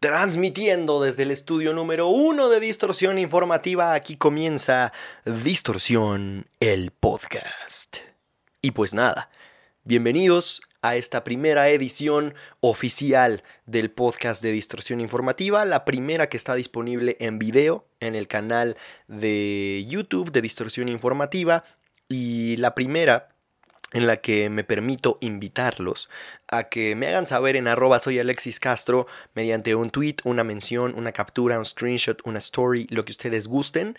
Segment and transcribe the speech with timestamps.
[0.00, 4.94] Transmitiendo desde el estudio número uno de Distorsión Informativa, aquí comienza
[5.26, 7.98] Distorsión, el podcast.
[8.62, 9.28] Y pues nada,
[9.84, 16.54] bienvenidos a esta primera edición oficial del podcast de Distorsión Informativa, la primera que está
[16.54, 21.62] disponible en video en el canal de YouTube de Distorsión Informativa
[22.08, 23.29] y la primera
[23.92, 26.08] en la que me permito invitarlos
[26.48, 30.94] a que me hagan saber en arroba soy Alexis Castro mediante un tweet, una mención,
[30.96, 33.96] una captura, un screenshot, una story, lo que ustedes gusten,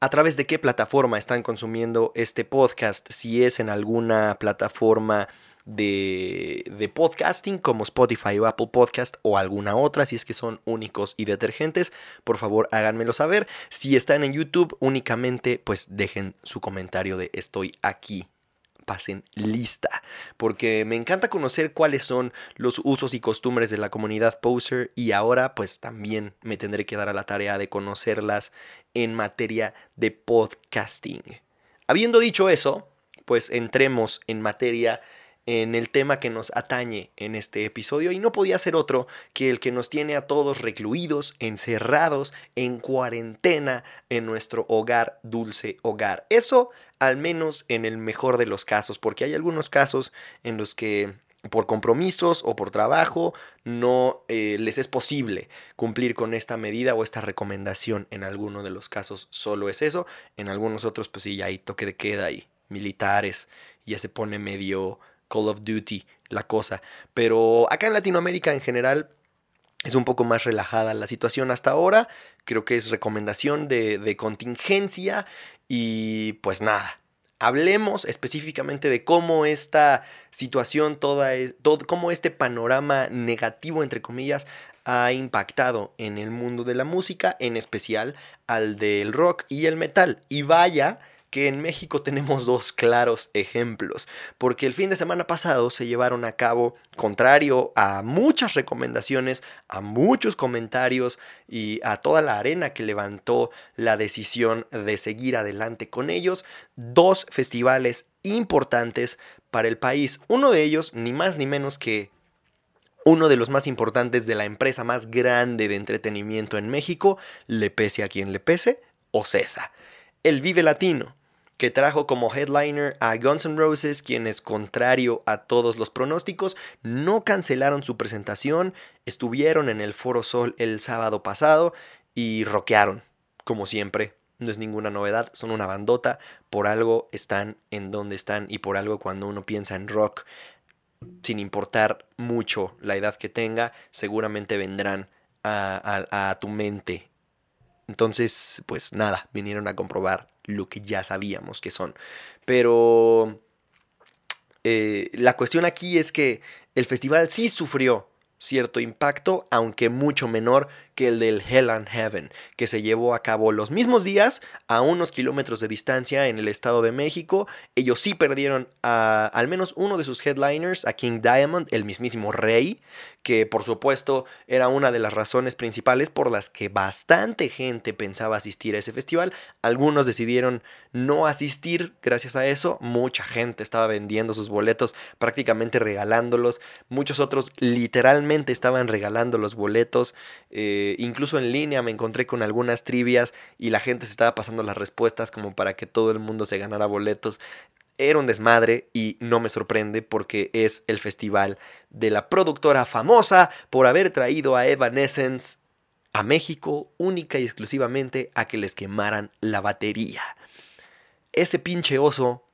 [0.00, 5.28] a través de qué plataforma están consumiendo este podcast, si es en alguna plataforma
[5.64, 10.60] de, de, podcasting como Spotify o Apple Podcast o alguna otra, si es que son
[10.64, 11.92] únicos y detergentes,
[12.22, 13.48] por favor háganmelo saber.
[13.68, 18.28] Si están en YouTube únicamente, pues dejen su comentario de estoy aquí
[18.86, 20.02] pasen lista,
[20.38, 25.12] porque me encanta conocer cuáles son los usos y costumbres de la comunidad poser y
[25.12, 28.52] ahora pues también me tendré que dar a la tarea de conocerlas
[28.94, 31.22] en materia de podcasting.
[31.86, 32.88] Habiendo dicho eso,
[33.26, 35.02] pues entremos en materia
[35.46, 39.48] en el tema que nos atañe en este episodio y no podía ser otro que
[39.48, 46.26] el que nos tiene a todos recluidos, encerrados, en cuarentena en nuestro hogar, dulce hogar.
[46.30, 50.74] Eso al menos en el mejor de los casos, porque hay algunos casos en los
[50.74, 51.14] que
[51.48, 57.04] por compromisos o por trabajo no eh, les es posible cumplir con esta medida o
[57.04, 58.06] esta recomendación.
[58.10, 61.58] En alguno de los casos solo es eso, en algunos otros pues sí, ya hay
[61.58, 63.48] toque de queda y militares,
[63.84, 64.98] ya se pone medio
[65.28, 66.82] Call of Duty la cosa.
[67.14, 69.10] Pero acá en Latinoamérica en general
[69.84, 72.08] es un poco más relajada la situación hasta ahora.
[72.44, 75.26] Creo que es recomendación de, contingencia
[75.68, 77.00] y pues nada.
[77.38, 84.46] Hablemos específicamente de cómo esta situación, toda, e, todo, cómo este panorama negativo, entre comillas,
[84.86, 88.14] ha impactado en el mundo de la música, en especial
[88.46, 90.22] al del rock y el metal.
[90.30, 90.98] Y vaya
[91.36, 94.08] que en México tenemos dos claros ejemplos,
[94.38, 99.82] porque el fin de semana pasado se llevaron a cabo, contrario a muchas recomendaciones, a
[99.82, 106.08] muchos comentarios y a toda la arena que levantó la decisión de seguir adelante con
[106.08, 109.18] ellos, dos festivales importantes
[109.50, 110.20] para el país.
[110.28, 112.10] Uno de ellos, ni más ni menos que
[113.04, 117.70] uno de los más importantes de la empresa más grande de entretenimiento en México, le
[117.70, 118.80] pese a quien le pese,
[119.10, 119.70] o Cesa
[120.26, 121.14] el Vive Latino,
[121.56, 127.24] que trajo como headliner a Guns N' Roses, quienes, contrario a todos los pronósticos, no
[127.24, 128.74] cancelaron su presentación,
[129.06, 131.72] estuvieron en el Foro Sol el sábado pasado
[132.14, 133.02] y rockearon,
[133.44, 134.14] como siempre.
[134.38, 136.18] No es ninguna novedad, son una bandota,
[136.50, 140.26] por algo están en donde están y por algo cuando uno piensa en rock,
[141.22, 145.08] sin importar mucho la edad que tenga, seguramente vendrán
[145.42, 147.08] a, a tu mente
[147.88, 151.94] entonces, pues nada, vinieron a comprobar lo que ya sabíamos que son.
[152.44, 153.40] Pero
[154.64, 156.40] eh, la cuestión aquí es que
[156.74, 158.08] el festival sí sufrió
[158.38, 163.22] cierto impacto, aunque mucho menor que el del Hell and Heaven, que se llevó a
[163.22, 167.46] cabo los mismos días a unos kilómetros de distancia en el Estado de México.
[167.76, 172.32] Ellos sí perdieron a al menos uno de sus headliners, a King Diamond, el mismísimo
[172.32, 172.80] rey,
[173.22, 178.36] que por supuesto era una de las razones principales por las que bastante gente pensaba
[178.36, 179.32] asistir a ese festival.
[179.62, 180.62] Algunos decidieron
[180.92, 187.52] no asistir gracias a eso, mucha gente estaba vendiendo sus boletos, prácticamente regalándolos, muchos otros
[187.58, 190.14] literalmente estaban regalando los boletos.
[190.50, 194.62] Eh, incluso en línea me encontré con algunas trivias y la gente se estaba pasando
[194.62, 197.40] las respuestas como para que todo el mundo se ganara boletos.
[197.98, 201.58] Era un desmadre y no me sorprende porque es el festival
[201.90, 205.58] de la productora famosa por haber traído a Evanescence
[206.12, 210.22] a México única y exclusivamente a que les quemaran la batería.
[211.32, 212.45] Ese pinche oso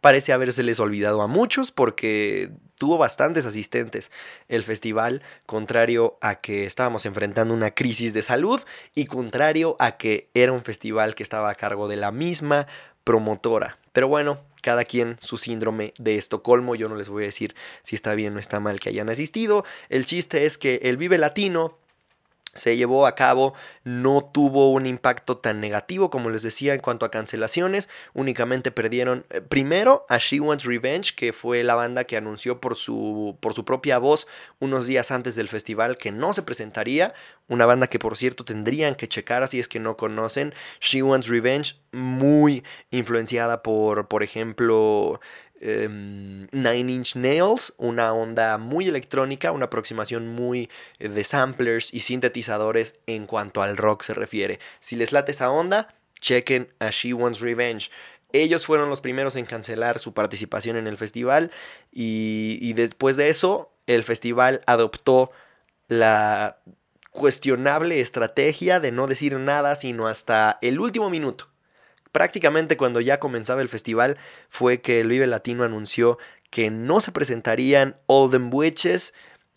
[0.00, 4.10] parece habérseles olvidado a muchos porque tuvo bastantes asistentes
[4.48, 8.60] el festival, contrario a que estábamos enfrentando una crisis de salud
[8.94, 12.66] y contrario a que era un festival que estaba a cargo de la misma
[13.04, 13.78] promotora.
[13.92, 17.94] Pero bueno, cada quien su síndrome de Estocolmo, yo no les voy a decir si
[17.94, 19.64] está bien o está mal que hayan asistido.
[19.88, 21.78] El chiste es que el Vive Latino
[22.56, 23.54] se llevó a cabo
[23.84, 29.24] no tuvo un impacto tan negativo como les decía en cuanto a cancelaciones, únicamente perdieron
[29.30, 33.54] eh, primero a She Wants Revenge, que fue la banda que anunció por su, por
[33.54, 34.26] su propia voz
[34.58, 37.14] unos días antes del festival que no se presentaría,
[37.48, 41.28] una banda que por cierto tendrían que checar así es que no conocen, She Wants
[41.28, 45.20] Revenge, muy influenciada por, por ejemplo,
[45.60, 52.00] em, Nine Inch Nails, una onda muy electrónica, una aproximación muy eh, de samplers y
[52.00, 54.58] sintetizadores en cuanto al rock se refiere.
[54.80, 57.90] Si les late esa onda, chequen a She Wants Revenge.
[58.32, 61.50] Ellos fueron los primeros en cancelar su participación en el festival
[61.92, 65.30] y, y después de eso el festival adoptó
[65.88, 66.58] la
[67.10, 71.48] cuestionable estrategia de no decir nada sino hasta el último minuto.
[72.16, 74.16] Prácticamente cuando ya comenzaba el festival
[74.48, 76.16] fue que el Latino anunció
[76.48, 79.12] que no se presentarían All Witches,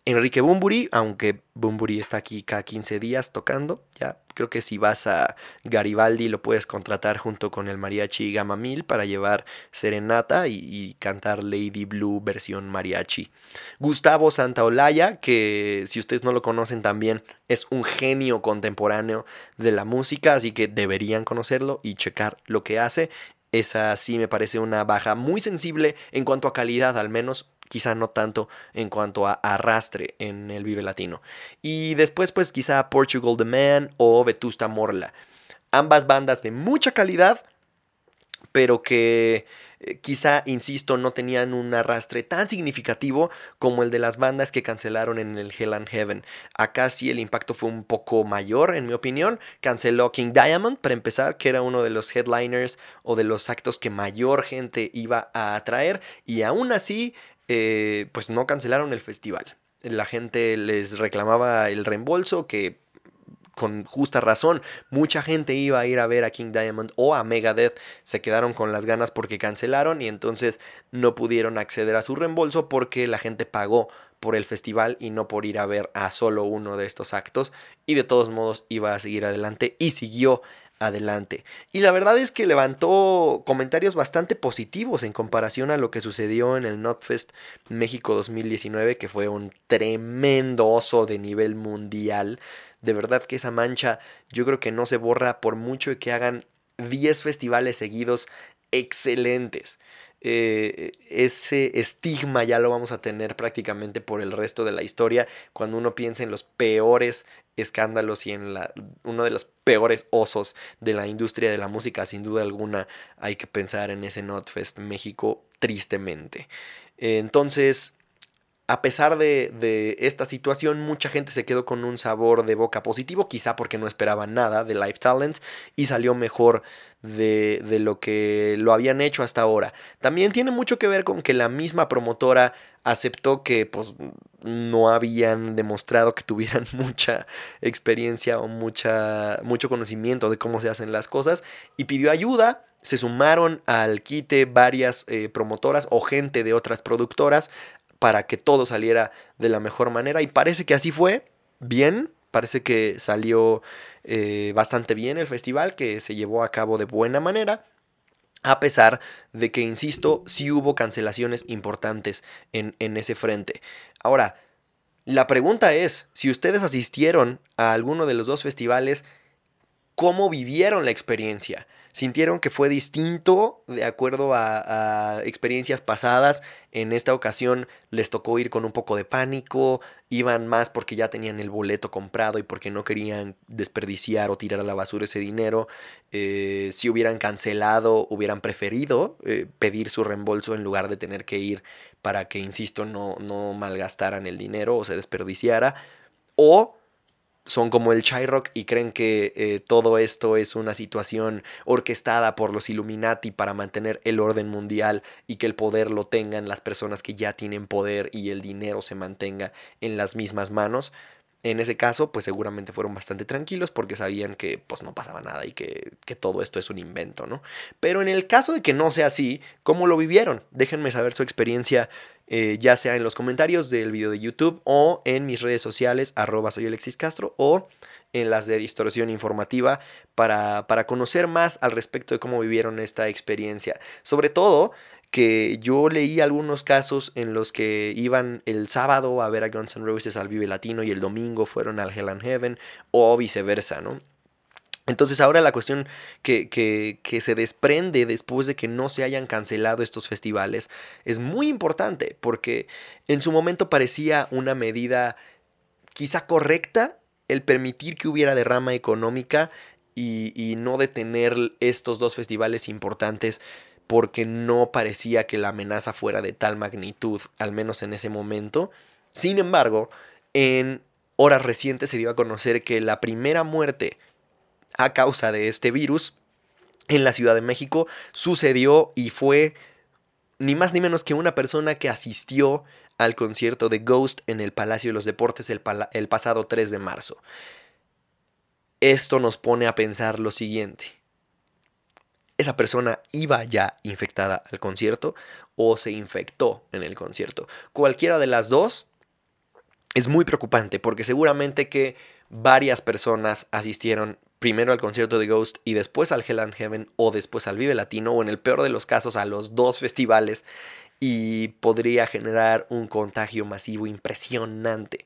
[0.09, 5.05] Enrique Bumburi, aunque Bumburi está aquí cada 15 días tocando, ya creo que si vas
[5.05, 10.95] a Garibaldi lo puedes contratar junto con el mariachi Gama Mil para llevar serenata y,
[10.97, 13.29] cantar Lady Blue versión mariachi.
[13.77, 19.27] Gustavo Santaolalla, que si ustedes no lo conocen también es un genio contemporáneo
[19.57, 23.11] de la música, así que deberían conocerlo y checar lo que hace.
[23.51, 27.95] Esa sí me parece una baja muy sensible en cuanto a calidad, al menos quizá
[27.95, 31.21] no tanto en cuanto a arrastre en el Vive Latino.
[31.61, 35.13] Y después pues quizá Portugal The Man o Vetusta Morla.
[35.71, 37.45] Ambas bandas de mucha calidad,
[38.51, 39.45] pero que
[39.79, 43.29] eh, quizá, insisto, no tenían un arrastre tan significativo
[43.59, 46.25] como el de las bandas que cancelaron en el Hell and Heaven.
[46.53, 49.39] Acá sí el impacto fue un poco mayor, en mi opinión.
[49.61, 53.79] Canceló King Diamond, para empezar, que era uno de los headliners o de los actos
[53.79, 57.15] que mayor gente iba a atraer, y aún así
[57.49, 59.57] eh, pues no cancelaron el festival.
[59.81, 62.79] La gente les reclamaba el reembolso que
[63.55, 67.25] con justa razón, mucha gente iba a ir a ver a King Diamond o a
[67.25, 70.61] Megadeth, se quedaron con las ganas porque cancelaron y entonces
[70.91, 73.89] no pudieron acceder a su reembolso porque la gente pagó
[74.21, 77.51] por el festival y no por ir a ver a solo uno de estos actos
[77.85, 80.41] y de todos modos iba a seguir adelante y siguió
[80.79, 81.43] adelante.
[81.71, 86.57] Y la verdad es que levantó comentarios bastante positivos en comparación a lo que sucedió
[86.57, 87.31] en el NotFest
[87.67, 92.39] México 2019, que fue un tremendo oso de nivel mundial.
[92.81, 93.99] De verdad que esa mancha
[94.31, 96.45] yo creo que no se borra por mucho que hagan
[96.77, 98.27] 10 festivales seguidos
[98.71, 99.79] excelentes.
[100.21, 105.27] Eh, ese estigma ya lo vamos a tener prácticamente por el resto de la historia
[105.53, 107.25] cuando uno piensa en los peores
[107.55, 108.73] escándalos y en la,
[109.03, 112.87] uno de los peores osos de la industria de la música, sin duda alguna
[113.17, 116.47] hay que pensar en ese Notfest México tristemente.
[116.97, 117.93] Entonces,
[118.69, 123.27] a pesar de, esta situación, mucha gente se quedó con un sabor de boca positivo,
[123.27, 125.39] quizá porque no esperaban nada de Live Talent
[125.75, 126.61] y salió mejor
[127.01, 129.73] de, de, lo que lo habían hecho hasta ahora.
[130.01, 133.95] También tiene mucho que ver con que la misma promotora aceptó que pues,
[134.43, 137.25] no habían demostrado que tuvieran mucha
[137.61, 141.43] experiencia o mucho conocimiento de cómo se hacen las cosas
[141.75, 147.49] y pidió ayuda se sumaron al quite varias eh, promotoras o gente de otras productoras
[147.99, 150.21] para que todo saliera de la mejor manera.
[150.21, 151.25] Y parece que así fue,
[151.59, 153.61] bien, parece que salió
[154.03, 157.65] eh, bastante bien el festival, que se llevó a cabo de buena manera.
[158.41, 159.01] A pesar
[159.33, 162.23] de que, insisto, sí hubo cancelaciones importantes
[162.53, 163.61] en, en ese frente.
[164.01, 164.37] Ahora,
[165.03, 169.03] la pregunta es, si ustedes asistieron a alguno de los dos festivales,
[169.95, 171.67] ¿cómo vivieron la experiencia?
[171.91, 176.41] Sintieron que fue distinto de acuerdo a, experiencias pasadas.
[176.71, 181.09] En esta ocasión les tocó ir con un poco de pánico, iban más porque ya
[181.09, 185.19] tenían el boleto comprado y porque no querían desperdiciar o tirar a la basura ese
[185.19, 185.67] dinero.
[186.11, 191.39] Eh, si hubieran cancelado, hubieran preferido eh, pedir su reembolso en lugar de tener que
[191.39, 191.63] ir
[192.01, 195.75] para que, insisto, no, no malgastaran el dinero o se desperdiciara.
[196.35, 196.78] O
[197.49, 202.53] son como el Rock y creen que eh, todo esto es una situación orquestada por
[202.53, 207.01] los Illuminati para mantener el orden mundial y que el poder lo tengan las personas
[207.01, 209.51] que ya tienen poder y el dinero se mantenga
[209.81, 210.93] en las mismas manos.
[211.41, 215.45] En ese caso, pues seguramente fueron bastante tranquilos porque sabían que pues no pasaba nada
[215.45, 217.41] y que, que, todo esto es un invento, ¿no?
[217.79, 220.43] Pero en el caso de que no sea así, ¿cómo lo vivieron?
[220.51, 221.89] Déjenme saber su experiencia
[222.31, 226.13] eh, ya sea en los comentarios del video de YouTube o en mis redes sociales,
[226.15, 227.67] arroba soy Alexis Castro o
[228.13, 229.79] en las de distorsión informativa
[230.13, 233.79] para, para conocer más al respecto de cómo vivieron esta experiencia.
[234.03, 234.73] Sobre todo
[235.11, 239.75] que yo leí algunos casos en los que iban el sábado a ver a Guns
[239.75, 242.59] N' Roses al Vive Latino y el domingo fueron al Hell and Heaven
[242.91, 244.01] o viceversa, ¿no?
[244.85, 245.87] Entonces ahora la cuestión
[246.23, 250.67] que, que, que, se desprende después de que no se hayan cancelado estos festivales
[251.05, 252.67] es muy importante porque
[253.07, 255.15] en su momento parecía una medida
[255.93, 256.97] quizá correcta
[257.27, 259.51] el permitir que hubiera derrama económica
[259.93, 263.41] y, y no detener estos dos festivales importantes
[263.89, 268.69] porque no parecía que la amenaza fuera de tal magnitud, al menos en ese momento.
[269.13, 269.89] Sin embargo,
[270.35, 270.83] en
[271.15, 273.97] horas recientes se dio a conocer que la primera muerte
[274.77, 276.13] a causa de este virus
[276.87, 279.55] en la Ciudad de México sucedió y fue
[280.37, 282.65] ni más ni menos que una persona que asistió
[282.99, 285.61] al concierto de Ghost en el Palacio de los Deportes el,
[286.07, 287.17] pasado 3 de marzo.
[288.81, 290.98] Esto nos pone a pensar lo siguiente.
[292.39, 295.13] ¿Esa persona iba ya infectada al concierto
[295.57, 297.49] o se infectó en el concierto?
[297.73, 298.87] Cualquiera de las dos
[299.93, 301.97] es muy preocupante porque seguramente que
[302.29, 307.11] varias personas asistieron primero al concierto de Ghost y después al Hell and Heaven o
[307.11, 310.45] después al Vive Latino o en el peor de los casos a los dos festivales
[311.01, 315.03] y podría generar un contagio masivo impresionante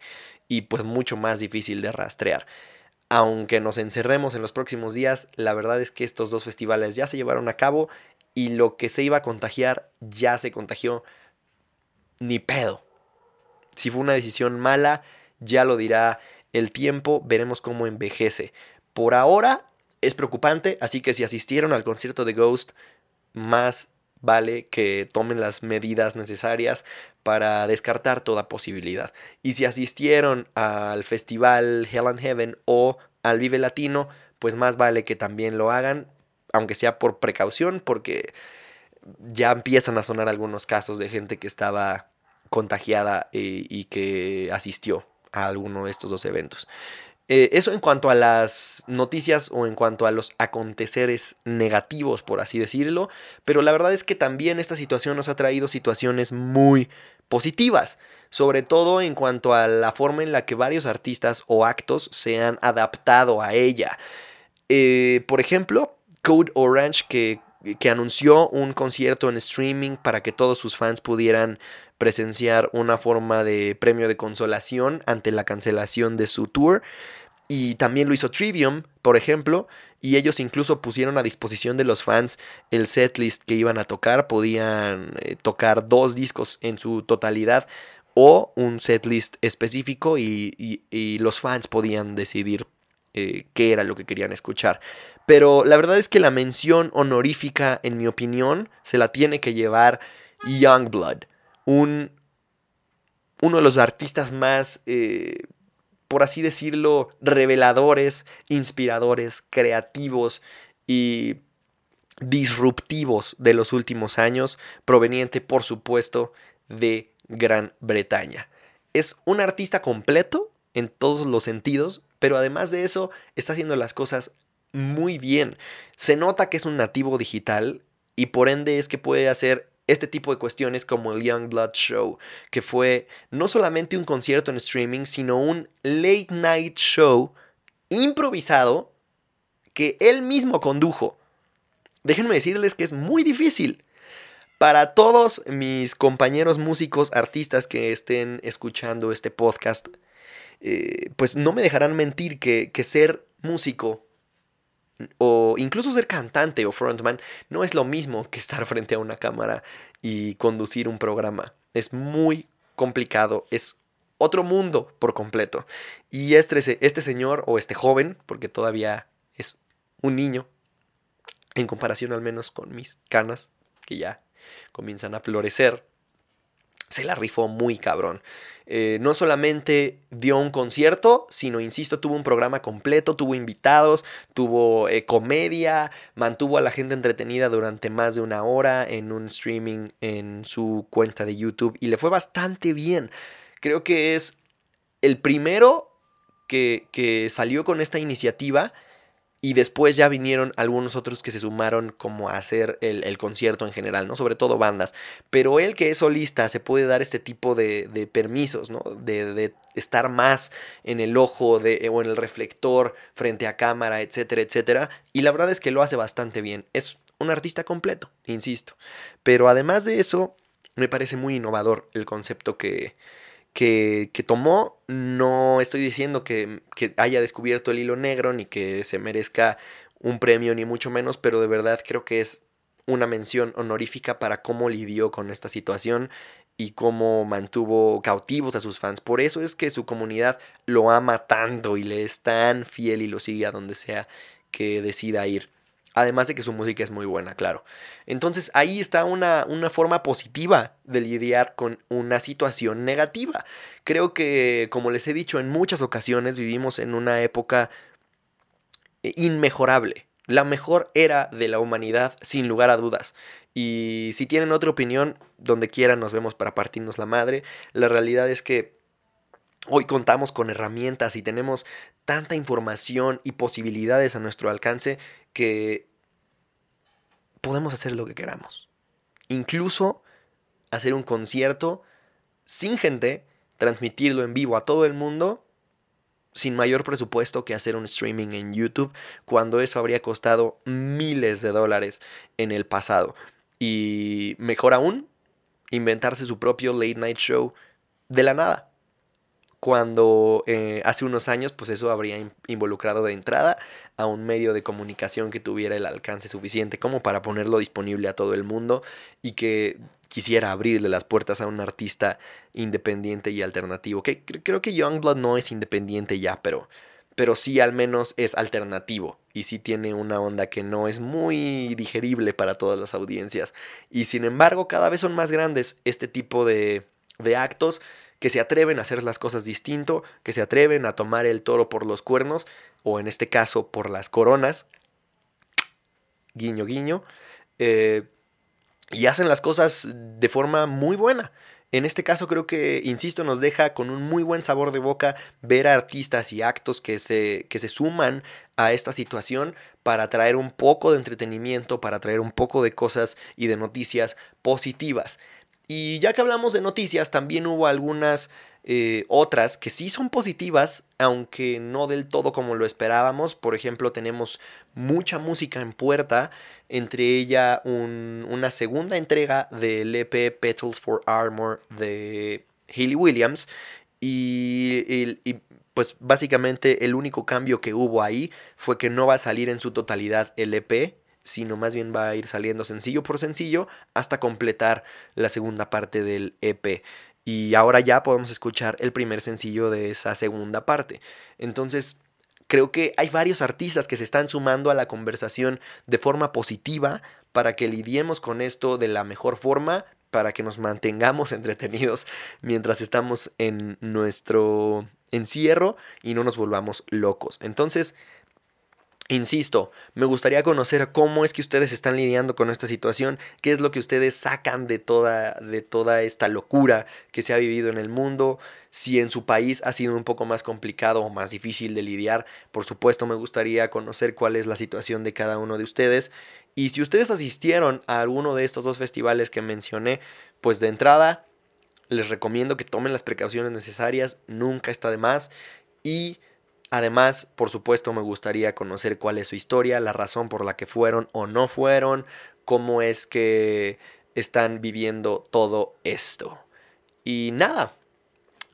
[0.48, 2.46] y pues mucho más difícil de rastrear.
[3.16, 7.06] Aunque nos encerremos en los próximos días, la verdad es que estos dos festivales ya
[7.06, 7.88] se llevaron a cabo
[8.34, 11.04] y lo que se iba a contagiar ya se contagió.
[12.18, 12.84] Ni pedo.
[13.76, 15.04] Si fue una decisión mala,
[15.40, 16.22] ya lo dirá
[16.54, 18.52] el tiempo, veremos cómo envejece.
[18.96, 19.68] Por ahora
[20.02, 22.72] es preocupante, así que si asistieron al concierto de Ghost,
[23.34, 23.90] más
[24.24, 26.86] vale que tomen las medidas necesarias
[27.22, 29.14] para descartar toda posibilidad.
[29.44, 34.08] Y si asistieron al festival Hell and Heaven o al Vive Latino,
[34.40, 36.08] pues más vale que también lo hagan,
[36.54, 38.34] aunque sea por precaución, porque
[39.20, 42.08] ya empiezan a sonar algunos casos de gente que estaba
[42.50, 46.70] contagiada eh, y que asistió a alguno de estos dos eventos.
[47.30, 52.42] Eh, eso en cuanto a las noticias o en cuanto a los aconteceres negativos, por
[52.42, 53.10] así decirlo,
[53.46, 56.90] pero la verdad es que también esta situación nos ha traído situaciones muy
[57.30, 57.98] positivas,
[58.30, 62.42] sobre todo en cuanto a la forma en la que varios artistas o actos se
[62.42, 63.98] han adaptado a ella.
[64.68, 67.40] Eh, por ejemplo, Code Orange que,
[67.80, 71.60] que anunció un concierto en streaming para que todos sus fans pudieran
[71.98, 76.82] presenciar una forma de premio de consolación ante la cancelación de su tour.
[77.48, 79.68] Y también lo hizo Trivium, por ejemplo,
[80.02, 82.38] y ellos incluso pusieron a disposición de los fans
[82.72, 84.28] el setlist que iban a tocar.
[84.28, 87.68] Podían eh, tocar dos discos en su totalidad
[88.14, 90.82] o un setlist específico y,
[91.20, 92.68] los fans podían decidir
[93.14, 94.82] eh, qué era lo que querían escuchar.
[95.26, 99.54] Pero la verdad es que la mención honorífica, en mi opinión, se la tiene que
[99.54, 100.00] llevar
[100.46, 101.24] Youngblood
[101.66, 102.12] un,
[103.42, 105.44] uno de los artistas más, eh,
[106.08, 110.42] por así decirlo, reveladores, inspiradores, creativos
[110.88, 111.38] y
[112.20, 116.34] disruptivos de los últimos años, proveniente, por supuesto,
[116.70, 118.50] de Gran Bretaña.
[118.94, 123.94] Es un artista completo en todos los sentidos, pero además de eso está haciendo las
[123.94, 124.32] cosas
[124.74, 125.58] muy bien.
[125.96, 127.82] Se nota que es un nativo digital
[128.16, 131.72] y por ende es que puede hacer este tipo de cuestiones como el Young Blood
[131.74, 132.18] Show,
[132.52, 137.34] que fue no solamente un concierto en streaming, sino un late night show
[137.90, 138.92] improvisado
[139.74, 141.18] que él mismo condujo.
[142.04, 143.84] Déjenme decirles que es muy difícil.
[144.58, 149.88] Para todos mis compañeros músicos, artistas que estén escuchando este podcast,
[150.62, 154.06] eh, pues no me dejarán mentir que, que ser músico
[155.18, 157.20] o incluso ser cantante o frontman
[157.50, 159.64] no es lo mismo que estar frente a una cámara
[160.02, 161.54] y conducir un programa.
[161.74, 163.78] Es muy complicado, es
[164.18, 165.66] otro mundo por completo.
[166.10, 169.60] Y este, este señor o este joven, porque todavía es
[170.02, 170.48] un niño,
[171.56, 173.52] en comparación al menos con mis canas,
[173.86, 174.22] que ya
[174.72, 175.86] comienzan a florecer,
[176.94, 178.22] se la rifó muy cabrón.
[178.66, 184.88] Eh, no solamente dio un concierto, sino, insisto, tuvo un programa completo, tuvo invitados, tuvo
[184.88, 189.90] eh, comedia, mantuvo a la gente entretenida durante más de una hora en un streaming
[190.00, 193.12] en su cuenta de YouTube y le fue bastante bien.
[193.60, 194.38] Creo que es
[195.02, 195.90] el primero
[196.48, 198.72] que, que salió con esta iniciativa
[199.46, 203.74] y después ya vinieron algunos otros que se sumaron como a hacer el, concierto en
[203.74, 204.16] general, ¿no?
[204.16, 204.94] Sobre todo bandas.
[205.30, 208.80] Pero él que es solista se puede dar este tipo de, permisos, ¿no?
[209.02, 210.54] De, estar más
[210.86, 214.90] en el ojo de, o en el reflector frente a cámara, etcétera, etcétera.
[215.12, 216.66] Y la verdad es que lo hace bastante bien.
[216.72, 218.78] Es un artista completo, insisto.
[219.24, 220.38] Pero además de eso,
[220.78, 222.96] me parece muy innovador el concepto que,
[223.54, 224.78] que, tomó.
[224.88, 229.58] No estoy diciendo que, que, haya descubierto el hilo negro ni que se merezca
[230.00, 232.42] un premio ni mucho menos, pero de verdad creo que es
[232.86, 236.10] una mención honorífica para cómo lidió con esta situación
[236.58, 239.02] y cómo mantuvo cautivos a sus fans.
[239.02, 243.08] Por eso es que su comunidad lo ama tanto y le es tan fiel y
[243.08, 244.08] lo sigue a donde sea
[244.52, 245.50] que decida ir.
[245.94, 247.64] Además de que su música es muy buena, claro.
[248.06, 253.46] Entonces ahí está una, una, forma positiva de lidiar con una situación negativa.
[253.84, 257.70] Creo que, como les he dicho en muchas ocasiones, vivimos en una época
[259.04, 260.08] eh, inmejorable.
[260.26, 263.14] La mejor era de la humanidad, sin lugar a dudas.
[263.54, 267.44] Y si tienen otra opinión, donde quieran nos vemos para partirnos la madre.
[267.74, 268.78] La realidad es que
[269.68, 271.66] hoy contamos con herramientas y tenemos
[272.06, 274.98] tanta información y posibilidades a nuestro alcance
[275.32, 275.88] que
[277.42, 278.70] podemos hacer lo que queramos.
[279.30, 280.04] Incluso
[280.72, 281.82] hacer un concierto
[282.46, 283.26] sin gente,
[283.58, 285.46] transmitirlo en vivo a todo el mundo
[286.34, 288.92] sin mayor presupuesto que hacer un streaming en YouTube,
[289.24, 292.02] cuando eso habría costado miles de dólares
[292.38, 293.14] en el pasado.
[293.60, 295.08] Y mejor aún,
[295.70, 297.54] inventarse su propio late night show
[298.10, 298.73] de la nada
[299.64, 302.18] cuando eh, hace unos años pues eso habría
[302.48, 303.58] involucrado de entrada
[303.96, 308.14] a un medio de comunicación que tuviera el alcance suficiente como para ponerlo disponible a
[308.14, 308.84] todo el mundo
[309.22, 309.78] y que
[310.10, 312.20] quisiera abrirle las puertas a un artista
[312.54, 314.04] independiente y alternativo.
[314.04, 316.68] Que creo que Youngblood no es independiente ya, pero,
[317.16, 321.74] pero sí al menos es alternativo y sí tiene una onda que no es muy
[321.76, 323.54] digerible para todas las audiencias.
[323.90, 326.86] Y sin embargo cada vez son más grandes este tipo de,
[327.18, 327.80] de actos
[328.24, 331.68] que se atreven a hacer las cosas distinto, que se atreven a tomar el toro
[331.68, 332.48] por los cuernos,
[332.82, 334.66] o en este caso por las coronas,
[336.34, 337.04] guiño, guiño,
[337.60, 338.04] eh,
[338.92, 341.34] y hacen las cosas de forma muy buena.
[341.74, 345.18] En este caso creo que, insisto, nos deja con un muy buen sabor de boca
[345.42, 348.24] ver a artistas y actos que se, que se suman
[348.56, 349.54] a esta situación
[349.84, 354.16] para traer un poco de entretenimiento, para traer un poco de cosas y de noticias
[354.42, 355.20] positivas.
[355.76, 358.30] Y ya que hablamos de noticias, también hubo algunas
[358.64, 363.34] eh, otras que sí son positivas, aunque no del todo como lo esperábamos.
[363.34, 364.40] Por ejemplo, tenemos
[364.76, 366.30] mucha música en puerta,
[366.70, 373.48] entre ella una segunda entrega del EP Petals for Armor de Hayley Williams.
[374.00, 375.16] y,
[375.74, 379.58] pues básicamente el único cambio que hubo ahí fue que no va a salir en
[379.58, 380.94] su totalidad el EP,
[381.24, 384.84] sino más bien va a ir saliendo sencillo por sencillo hasta completar
[385.16, 386.84] la segunda parte del EP.
[387.26, 391.00] Y ahora ya podemos escuchar el primer sencillo de esa segunda parte.
[391.38, 391.98] Entonces,
[392.48, 397.02] creo que hay varios artistas que se están sumando a la conversación de forma positiva
[397.32, 402.06] para que lidiemos con esto de la mejor forma, para que nos mantengamos entretenidos
[402.42, 407.38] mientras estamos en nuestro encierro y no nos volvamos locos.
[407.42, 407.96] Entonces,
[409.14, 413.60] Insisto, me gustaría conocer cómo es que ustedes están lidiando con esta situación, qué es
[413.60, 417.78] lo que ustedes sacan de toda, de toda esta locura que se ha vivido en
[417.78, 418.40] el mundo,
[418.72, 422.26] si en su país ha sido un poco más complicado o más difícil de lidiar.
[422.52, 426.10] Por supuesto, me gustaría conocer cuál es la situación de cada uno de ustedes.
[426.56, 430.00] Y si ustedes asistieron a alguno de estos dos festivales que mencioné,
[430.42, 431.28] pues de entrada
[431.88, 435.30] les recomiendo que tomen las precauciones necesarias, nunca está de más.
[435.84, 436.18] Y
[436.74, 440.66] Además, por supuesto, me gustaría conocer cuál es su historia, la razón por la que
[440.66, 442.04] fueron o no fueron,
[442.46, 443.78] cómo es que
[444.16, 446.40] están viviendo todo esto.
[447.04, 447.76] Y nada,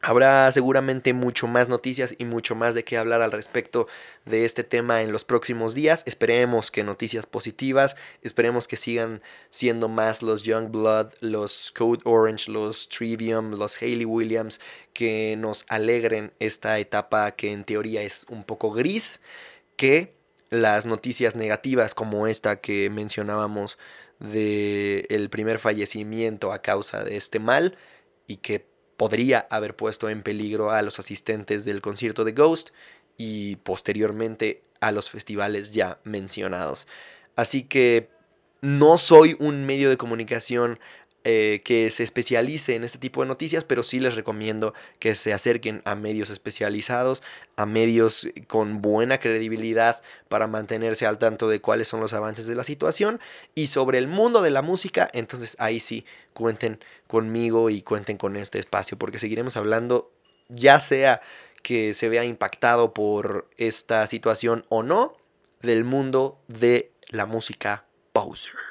[0.02, 3.88] Habrá seguramente mucho más noticias y mucho más de qué hablar al respecto
[4.26, 6.04] de este tema en los próximos días.
[6.06, 12.88] Esperemos que noticias positivas, esperemos que sigan siendo más los Youngblood, los Code Orange, los
[12.88, 14.62] Trivium, los Hayley Williams,
[14.94, 19.20] que nos alegren esta etapa que en teoría es un poco gris,
[19.76, 20.14] que
[20.50, 23.78] las noticias negativas como esta que mencionábamos
[24.20, 27.78] de el primer fallecimiento a causa de este mal
[28.28, 28.69] y que
[29.00, 32.72] podría haber puesto en peligro a los asistentes del concierto de Ghost
[33.16, 36.86] y posteriormente a los festivales ya mencionados.
[37.38, 38.10] Así que
[38.60, 40.82] no soy un medio de comunicación
[41.26, 45.34] eh, que se especialice en este tipo de noticias, pero sí les recomiendo que se
[45.34, 47.24] acerquen a medios especializados,
[47.58, 52.56] a medios con buena credibilidad para mantenerse al tanto de cuáles son los avances de
[52.56, 53.20] la situación
[53.54, 58.38] y sobre el mundo de la música, entonces ahí sí cuenten conmigo y cuenten con
[58.38, 60.12] este espacio, porque seguiremos hablando
[60.48, 61.22] ya sea
[61.64, 65.18] que se vea impactado por esta situación o no
[65.62, 68.69] del mundo de la música Bowser.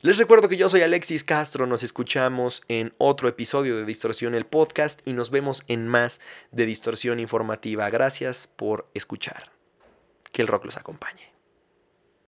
[0.00, 4.46] Les recuerdo que yo soy Alexis Castro, nos escuchamos en otro episodio de Distorsión el
[4.46, 6.20] podcast y nos vemos en más
[6.52, 7.90] de Distorsión Informativa.
[7.90, 9.50] Gracias por escuchar.
[10.30, 11.27] Que el rock los acompañe.